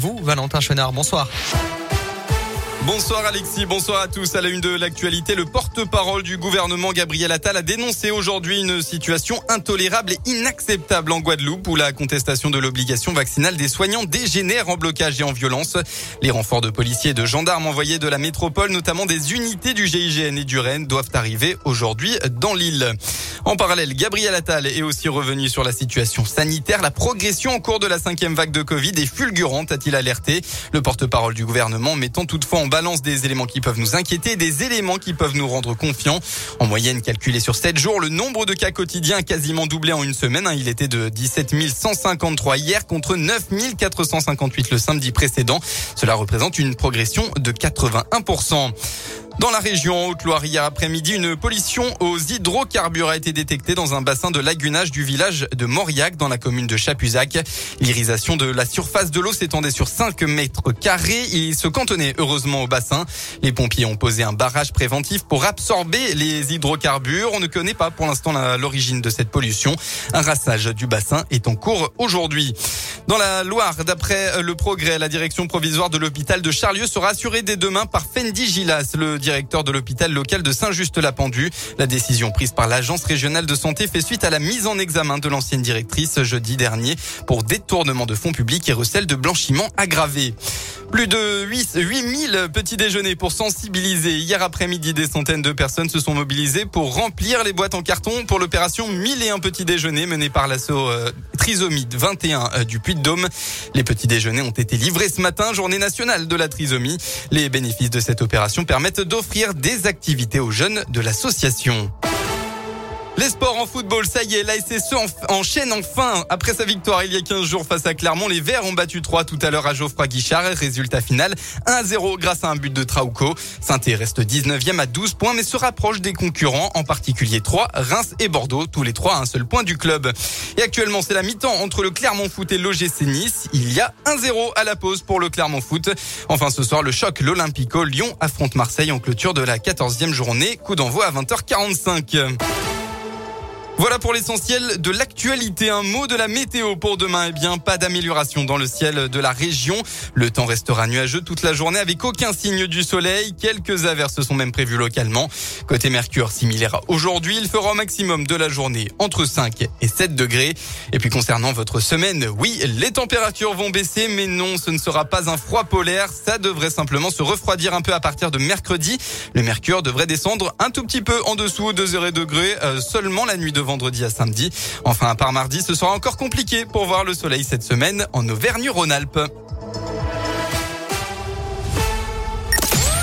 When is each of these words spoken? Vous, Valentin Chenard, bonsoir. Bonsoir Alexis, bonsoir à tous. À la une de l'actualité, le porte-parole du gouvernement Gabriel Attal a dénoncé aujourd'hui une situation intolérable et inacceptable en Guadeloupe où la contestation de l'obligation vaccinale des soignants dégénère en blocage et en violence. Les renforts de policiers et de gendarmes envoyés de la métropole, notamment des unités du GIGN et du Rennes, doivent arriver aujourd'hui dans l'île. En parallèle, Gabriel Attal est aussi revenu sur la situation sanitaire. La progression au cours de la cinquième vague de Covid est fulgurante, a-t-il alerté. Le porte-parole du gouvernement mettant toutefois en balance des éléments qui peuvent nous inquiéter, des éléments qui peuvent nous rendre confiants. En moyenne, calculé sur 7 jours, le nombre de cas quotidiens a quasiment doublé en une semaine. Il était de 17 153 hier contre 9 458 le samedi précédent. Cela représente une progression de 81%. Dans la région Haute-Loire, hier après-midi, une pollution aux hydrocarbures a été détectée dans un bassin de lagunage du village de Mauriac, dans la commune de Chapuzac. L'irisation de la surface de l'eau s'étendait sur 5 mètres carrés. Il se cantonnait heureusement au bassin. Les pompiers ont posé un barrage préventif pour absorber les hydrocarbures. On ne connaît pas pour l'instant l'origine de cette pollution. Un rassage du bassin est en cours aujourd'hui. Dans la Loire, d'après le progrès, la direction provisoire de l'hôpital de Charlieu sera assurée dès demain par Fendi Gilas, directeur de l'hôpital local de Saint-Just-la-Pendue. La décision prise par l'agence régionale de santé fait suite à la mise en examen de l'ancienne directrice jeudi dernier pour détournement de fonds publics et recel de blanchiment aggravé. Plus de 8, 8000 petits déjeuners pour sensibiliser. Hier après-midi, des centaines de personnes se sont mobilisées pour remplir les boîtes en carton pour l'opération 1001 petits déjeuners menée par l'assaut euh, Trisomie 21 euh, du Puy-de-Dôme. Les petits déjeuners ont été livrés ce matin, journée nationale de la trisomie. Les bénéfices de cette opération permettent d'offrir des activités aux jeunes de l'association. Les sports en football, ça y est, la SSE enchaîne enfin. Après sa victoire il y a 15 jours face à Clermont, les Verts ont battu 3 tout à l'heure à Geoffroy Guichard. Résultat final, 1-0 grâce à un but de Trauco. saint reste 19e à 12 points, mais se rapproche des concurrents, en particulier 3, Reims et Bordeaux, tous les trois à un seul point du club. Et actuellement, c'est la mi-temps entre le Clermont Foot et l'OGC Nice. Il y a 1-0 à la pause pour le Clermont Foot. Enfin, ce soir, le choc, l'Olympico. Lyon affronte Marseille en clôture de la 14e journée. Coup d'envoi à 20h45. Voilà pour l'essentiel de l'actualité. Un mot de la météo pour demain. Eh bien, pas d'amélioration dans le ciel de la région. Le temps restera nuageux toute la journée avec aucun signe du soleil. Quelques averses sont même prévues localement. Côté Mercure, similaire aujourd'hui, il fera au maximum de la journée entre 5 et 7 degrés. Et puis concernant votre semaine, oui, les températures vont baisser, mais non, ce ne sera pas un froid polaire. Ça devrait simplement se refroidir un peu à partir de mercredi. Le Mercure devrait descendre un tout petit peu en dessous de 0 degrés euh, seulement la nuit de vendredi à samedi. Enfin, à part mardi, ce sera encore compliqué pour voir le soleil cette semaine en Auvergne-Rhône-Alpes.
Vous, 0.00 0.16
Valentin 0.22 0.60
Chenard, 0.60 0.92
bonsoir. 0.92 1.28
Bonsoir 2.86 3.26
Alexis, 3.26 3.66
bonsoir 3.66 4.00
à 4.00 4.06
tous. 4.06 4.36
À 4.36 4.40
la 4.40 4.48
une 4.48 4.60
de 4.60 4.68
l'actualité, 4.68 5.34
le 5.34 5.44
porte-parole 5.44 6.22
du 6.22 6.38
gouvernement 6.38 6.92
Gabriel 6.92 7.32
Attal 7.32 7.56
a 7.56 7.62
dénoncé 7.62 8.12
aujourd'hui 8.12 8.60
une 8.60 8.80
situation 8.80 9.42
intolérable 9.48 10.12
et 10.12 10.18
inacceptable 10.30 11.10
en 11.10 11.18
Guadeloupe 11.18 11.66
où 11.66 11.74
la 11.74 11.92
contestation 11.92 12.48
de 12.48 12.58
l'obligation 12.58 13.12
vaccinale 13.12 13.56
des 13.56 13.66
soignants 13.66 14.04
dégénère 14.04 14.68
en 14.68 14.76
blocage 14.76 15.20
et 15.20 15.24
en 15.24 15.32
violence. 15.32 15.76
Les 16.22 16.30
renforts 16.30 16.60
de 16.60 16.70
policiers 16.70 17.10
et 17.10 17.14
de 17.14 17.26
gendarmes 17.26 17.66
envoyés 17.66 17.98
de 17.98 18.06
la 18.06 18.18
métropole, 18.18 18.70
notamment 18.70 19.04
des 19.04 19.34
unités 19.34 19.74
du 19.74 19.88
GIGN 19.88 20.36
et 20.36 20.44
du 20.44 20.60
Rennes, 20.60 20.86
doivent 20.86 21.10
arriver 21.12 21.56
aujourd'hui 21.64 22.16
dans 22.30 22.54
l'île. 22.54 22.94
En 23.48 23.56
parallèle, 23.56 23.94
Gabriel 23.94 24.34
Attal 24.34 24.66
est 24.66 24.82
aussi 24.82 25.08
revenu 25.08 25.48
sur 25.48 25.64
la 25.64 25.72
situation 25.72 26.26
sanitaire. 26.26 26.82
La 26.82 26.90
progression 26.90 27.54
au 27.54 27.60
cours 27.60 27.78
de 27.78 27.86
la 27.86 27.98
cinquième 27.98 28.34
vague 28.34 28.50
de 28.50 28.60
Covid 28.60 28.90
est 28.98 29.06
fulgurante, 29.06 29.72
a-t-il 29.72 29.96
alerté. 29.96 30.42
Le 30.74 30.82
porte-parole 30.82 31.32
du 31.32 31.46
gouvernement 31.46 31.96
mettant 31.96 32.26
toutefois 32.26 32.58
en 32.58 32.66
balance 32.66 33.00
des 33.00 33.24
éléments 33.24 33.46
qui 33.46 33.62
peuvent 33.62 33.80
nous 33.80 33.96
inquiéter, 33.96 34.36
des 34.36 34.64
éléments 34.64 34.98
qui 34.98 35.14
peuvent 35.14 35.34
nous 35.34 35.48
rendre 35.48 35.72
confiants. 35.72 36.20
En 36.60 36.66
moyenne, 36.66 37.00
calculé 37.00 37.40
sur 37.40 37.56
7 37.56 37.78
jours, 37.78 38.00
le 38.00 38.10
nombre 38.10 38.44
de 38.44 38.52
cas 38.52 38.70
quotidiens 38.70 39.16
a 39.16 39.22
quasiment 39.22 39.66
doublé 39.66 39.94
en 39.94 40.02
une 40.02 40.12
semaine. 40.12 40.46
Il 40.54 40.68
était 40.68 40.86
de 40.86 41.08
17 41.08 41.54
153 41.70 42.58
hier 42.58 42.86
contre 42.86 43.16
9 43.16 43.46
458 43.78 44.72
le 44.72 44.76
samedi 44.76 45.10
précédent. 45.10 45.58
Cela 45.96 46.16
représente 46.16 46.58
une 46.58 46.74
progression 46.74 47.24
de 47.38 47.52
81%. 47.52 48.74
Dans 49.38 49.52
la 49.52 49.60
région 49.60 50.08
Haute-Loire, 50.08 50.44
hier 50.44 50.64
après-midi, 50.64 51.14
une 51.14 51.36
pollution 51.36 51.84
aux 52.00 52.18
hydrocarbures 52.18 53.08
a 53.08 53.16
été 53.16 53.32
détectée 53.32 53.76
dans 53.76 53.94
un 53.94 54.02
bassin 54.02 54.32
de 54.32 54.40
lagunage 54.40 54.90
du 54.90 55.04
village 55.04 55.46
de 55.56 55.64
Mauriac, 55.64 56.16
dans 56.16 56.26
la 56.26 56.38
commune 56.38 56.66
de 56.66 56.76
Chapuzac. 56.76 57.38
L'irisation 57.78 58.36
de 58.36 58.46
la 58.46 58.66
surface 58.66 59.12
de 59.12 59.20
l'eau 59.20 59.32
s'étendait 59.32 59.70
sur 59.70 59.86
5 59.86 60.22
mètres 60.22 60.72
carrés. 60.72 61.22
Il 61.32 61.54
se 61.54 61.68
cantonnait 61.68 62.14
heureusement 62.18 62.64
au 62.64 62.66
bassin. 62.66 63.06
Les 63.40 63.52
pompiers 63.52 63.84
ont 63.84 63.94
posé 63.94 64.24
un 64.24 64.32
barrage 64.32 64.72
préventif 64.72 65.22
pour 65.22 65.44
absorber 65.44 66.14
les 66.14 66.52
hydrocarbures. 66.52 67.30
On 67.32 67.38
ne 67.38 67.46
connaît 67.46 67.74
pas 67.74 67.92
pour 67.92 68.06
l'instant 68.06 68.32
l'origine 68.56 69.00
de 69.00 69.08
cette 69.08 69.30
pollution. 69.30 69.76
Un 70.14 70.22
rassage 70.22 70.64
du 70.74 70.88
bassin 70.88 71.24
est 71.30 71.46
en 71.46 71.54
cours 71.54 71.92
aujourd'hui. 71.98 72.54
Dans 73.06 73.16
la 73.16 73.44
Loire, 73.44 73.84
d'après 73.86 74.42
le 74.42 74.54
progrès, 74.54 74.98
la 74.98 75.08
direction 75.08 75.46
provisoire 75.46 75.88
de 75.88 75.96
l'hôpital 75.96 76.42
de 76.42 76.50
Charlieu 76.50 76.86
sera 76.86 77.10
assurée 77.10 77.40
dès 77.40 77.56
demain 77.56 77.86
par 77.86 78.04
Fendi 78.04 78.46
Gilas, 78.46 78.92
directeur 79.28 79.62
de 79.62 79.72
l'hôpital 79.72 80.10
local 80.10 80.42
de 80.42 80.52
Saint-Just-la-Pendue. 80.52 81.50
La 81.76 81.86
décision 81.86 82.30
prise 82.30 82.52
par 82.52 82.66
l'agence 82.66 83.04
régionale 83.04 83.44
de 83.44 83.54
santé 83.54 83.86
fait 83.86 84.00
suite 84.00 84.24
à 84.24 84.30
la 84.30 84.38
mise 84.38 84.66
en 84.66 84.78
examen 84.78 85.18
de 85.18 85.28
l'ancienne 85.28 85.60
directrice 85.60 86.22
jeudi 86.22 86.56
dernier 86.56 86.96
pour 87.26 87.42
détournement 87.42 88.06
de 88.06 88.14
fonds 88.14 88.32
publics 88.32 88.66
et 88.70 88.72
recel 88.72 89.04
de 89.06 89.14
blanchiment 89.14 89.68
aggravé. 89.76 90.32
Plus 90.90 91.08
de 91.08 91.44
8, 91.44 91.72
8000 91.74 92.48
petits 92.54 92.78
déjeuners 92.78 93.16
pour 93.16 93.30
sensibiliser. 93.32 94.16
Hier 94.16 94.42
après-midi, 94.42 94.94
des 94.94 95.06
centaines 95.06 95.42
de 95.42 95.52
personnes 95.52 95.90
se 95.90 96.00
sont 96.00 96.14
mobilisées 96.14 96.64
pour 96.64 96.94
remplir 96.94 97.44
les 97.44 97.52
boîtes 97.52 97.74
en 97.74 97.82
carton 97.82 98.24
pour 98.24 98.38
l'opération 98.38 98.88
1001 98.88 99.40
petits 99.40 99.66
déjeuners 99.66 100.06
menée 100.06 100.30
par 100.30 100.48
l'assaut 100.48 100.88
euh, 100.88 101.12
Trisomie 101.48 101.88
21 101.90 102.50
euh, 102.56 102.64
du 102.64 102.78
Puy-de-Dôme. 102.78 103.26
Les 103.74 103.82
petits 103.82 104.06
déjeuners 104.06 104.42
ont 104.42 104.50
été 104.50 104.76
livrés 104.76 105.08
ce 105.08 105.22
matin, 105.22 105.54
journée 105.54 105.78
nationale 105.78 106.28
de 106.28 106.36
la 106.36 106.46
trisomie. 106.46 106.98
Les 107.30 107.48
bénéfices 107.48 107.88
de 107.88 108.00
cette 108.00 108.20
opération 108.20 108.66
permettent 108.66 109.00
d'offrir 109.00 109.54
des 109.54 109.86
activités 109.86 110.40
aux 110.40 110.50
jeunes 110.50 110.84
de 110.90 111.00
l'association. 111.00 111.90
Les 113.18 113.30
sports 113.30 113.56
en 113.58 113.66
football, 113.66 114.06
ça 114.06 114.22
y 114.22 114.36
est, 114.36 114.44
la 114.44 114.54
SSE 114.54 114.94
enchaîne 115.28 115.72
enfin. 115.72 116.24
Après 116.28 116.54
sa 116.54 116.64
victoire 116.64 117.02
il 117.02 117.12
y 117.12 117.16
a 117.16 117.20
15 117.20 117.44
jours 117.46 117.66
face 117.66 117.84
à 117.84 117.94
Clermont, 117.94 118.28
les 118.28 118.40
Verts 118.40 118.64
ont 118.64 118.74
battu 118.74 119.02
3 119.02 119.24
tout 119.24 119.40
à 119.42 119.50
l'heure 119.50 119.66
à 119.66 119.74
Geoffroy 119.74 120.06
Guichard. 120.06 120.44
Résultat 120.54 121.00
final, 121.00 121.34
1-0 121.66 122.16
grâce 122.20 122.44
à 122.44 122.50
un 122.50 122.54
but 122.54 122.72
de 122.72 122.84
Trauco. 122.84 123.34
saint 123.60 123.80
reste 123.84 124.20
19e 124.20 124.78
à 124.78 124.86
12 124.86 125.14
points, 125.14 125.34
mais 125.34 125.42
se 125.42 125.56
rapproche 125.56 126.00
des 126.00 126.12
concurrents, 126.12 126.70
en 126.76 126.84
particulier 126.84 127.40
3, 127.40 127.70
Reims 127.74 128.14
et 128.20 128.28
Bordeaux, 128.28 128.68
tous 128.68 128.84
les 128.84 128.92
trois 128.92 129.16
à 129.16 129.22
un 129.22 129.26
seul 129.26 129.44
point 129.44 129.64
du 129.64 129.76
club. 129.76 130.12
Et 130.56 130.62
actuellement, 130.62 131.02
c'est 131.02 131.14
la 131.14 131.24
mi-temps 131.24 131.56
entre 131.60 131.82
le 131.82 131.90
Clermont 131.90 132.28
Foot 132.28 132.52
et 132.52 132.58
l'OGC 132.58 133.00
Nice. 133.00 133.48
Il 133.52 133.72
y 133.72 133.80
a 133.80 133.92
1-0 134.06 134.52
à 134.54 134.62
la 134.62 134.76
pause 134.76 135.02
pour 135.02 135.18
le 135.18 135.28
Clermont 135.28 135.60
Foot. 135.60 135.90
Enfin, 136.28 136.50
ce 136.50 136.62
soir, 136.62 136.84
le 136.84 136.92
choc, 136.92 137.18
l'Olympico. 137.18 137.82
Lyon 137.82 138.16
affronte 138.20 138.54
Marseille 138.54 138.92
en 138.92 139.00
clôture 139.00 139.34
de 139.34 139.42
la 139.42 139.58
14e 139.58 140.12
journée. 140.12 140.56
Coup 140.58 140.76
d'envoi 140.76 141.06
à 141.06 141.10
20h45. 141.10 142.67
Voilà 143.78 144.00
pour 144.00 144.12
l'essentiel 144.12 144.80
de 144.80 144.90
l'actualité. 144.90 145.70
Un 145.70 145.84
mot 145.84 146.08
de 146.08 146.16
la 146.16 146.26
météo 146.26 146.74
pour 146.74 146.96
demain. 146.96 147.26
Eh 147.28 147.32
bien, 147.32 147.58
pas 147.58 147.78
d'amélioration 147.78 148.42
dans 148.42 148.56
le 148.56 148.66
ciel 148.66 149.08
de 149.08 149.20
la 149.20 149.30
région. 149.30 149.76
Le 150.14 150.30
temps 150.30 150.46
restera 150.46 150.88
nuageux 150.88 151.20
toute 151.20 151.44
la 151.44 151.52
journée 151.52 151.78
avec 151.78 152.02
aucun 152.02 152.32
signe 152.32 152.66
du 152.66 152.82
soleil. 152.82 153.34
Quelques 153.40 153.84
averses 153.84 154.20
sont 154.20 154.34
même 154.34 154.50
prévues 154.50 154.78
localement. 154.78 155.28
Côté 155.68 155.90
Mercure, 155.90 156.32
similaire 156.32 156.80
aujourd'hui, 156.88 157.38
il 157.40 157.48
fera 157.48 157.70
au 157.70 157.74
maximum 157.74 158.26
de 158.26 158.34
la 158.34 158.48
journée 158.48 158.88
entre 158.98 159.26
5 159.26 159.68
et 159.80 159.86
7 159.86 160.16
degrés. 160.16 160.54
Et 160.92 160.98
puis 160.98 161.08
concernant 161.08 161.52
votre 161.52 161.78
semaine, 161.78 162.26
oui, 162.36 162.60
les 162.80 162.90
températures 162.90 163.54
vont 163.54 163.70
baisser, 163.70 164.08
mais 164.08 164.26
non, 164.26 164.56
ce 164.58 164.72
ne 164.72 164.78
sera 164.78 165.04
pas 165.04 165.30
un 165.30 165.36
froid 165.36 165.62
polaire. 165.62 166.08
Ça 166.10 166.38
devrait 166.38 166.70
simplement 166.70 167.10
se 167.10 167.22
refroidir 167.22 167.74
un 167.74 167.82
peu 167.82 167.94
à 167.94 168.00
partir 168.00 168.32
de 168.32 168.38
mercredi. 168.38 168.98
Le 169.34 169.44
Mercure 169.44 169.84
devrait 169.84 170.06
descendre 170.06 170.52
un 170.58 170.70
tout 170.70 170.82
petit 170.82 171.02
peu 171.02 171.22
en 171.26 171.36
dessous 171.36 171.72
de 171.72 171.86
0 171.86 172.10
degrés 172.10 172.56
euh, 172.64 172.80
seulement 172.80 173.24
la 173.24 173.36
nuit 173.36 173.52
de 173.52 173.67
vendredi 173.68 174.02
à 174.02 174.10
samedi. 174.10 174.50
Enfin, 174.84 175.08
à 175.08 175.14
part 175.14 175.32
mardi, 175.32 175.60
ce 175.62 175.74
sera 175.74 175.92
encore 175.92 176.16
compliqué 176.16 176.64
pour 176.64 176.86
voir 176.86 177.04
le 177.04 177.12
soleil 177.12 177.44
cette 177.44 177.62
semaine 177.62 178.06
en 178.14 178.26
Auvergne-Rhône-Alpes. 178.26 179.20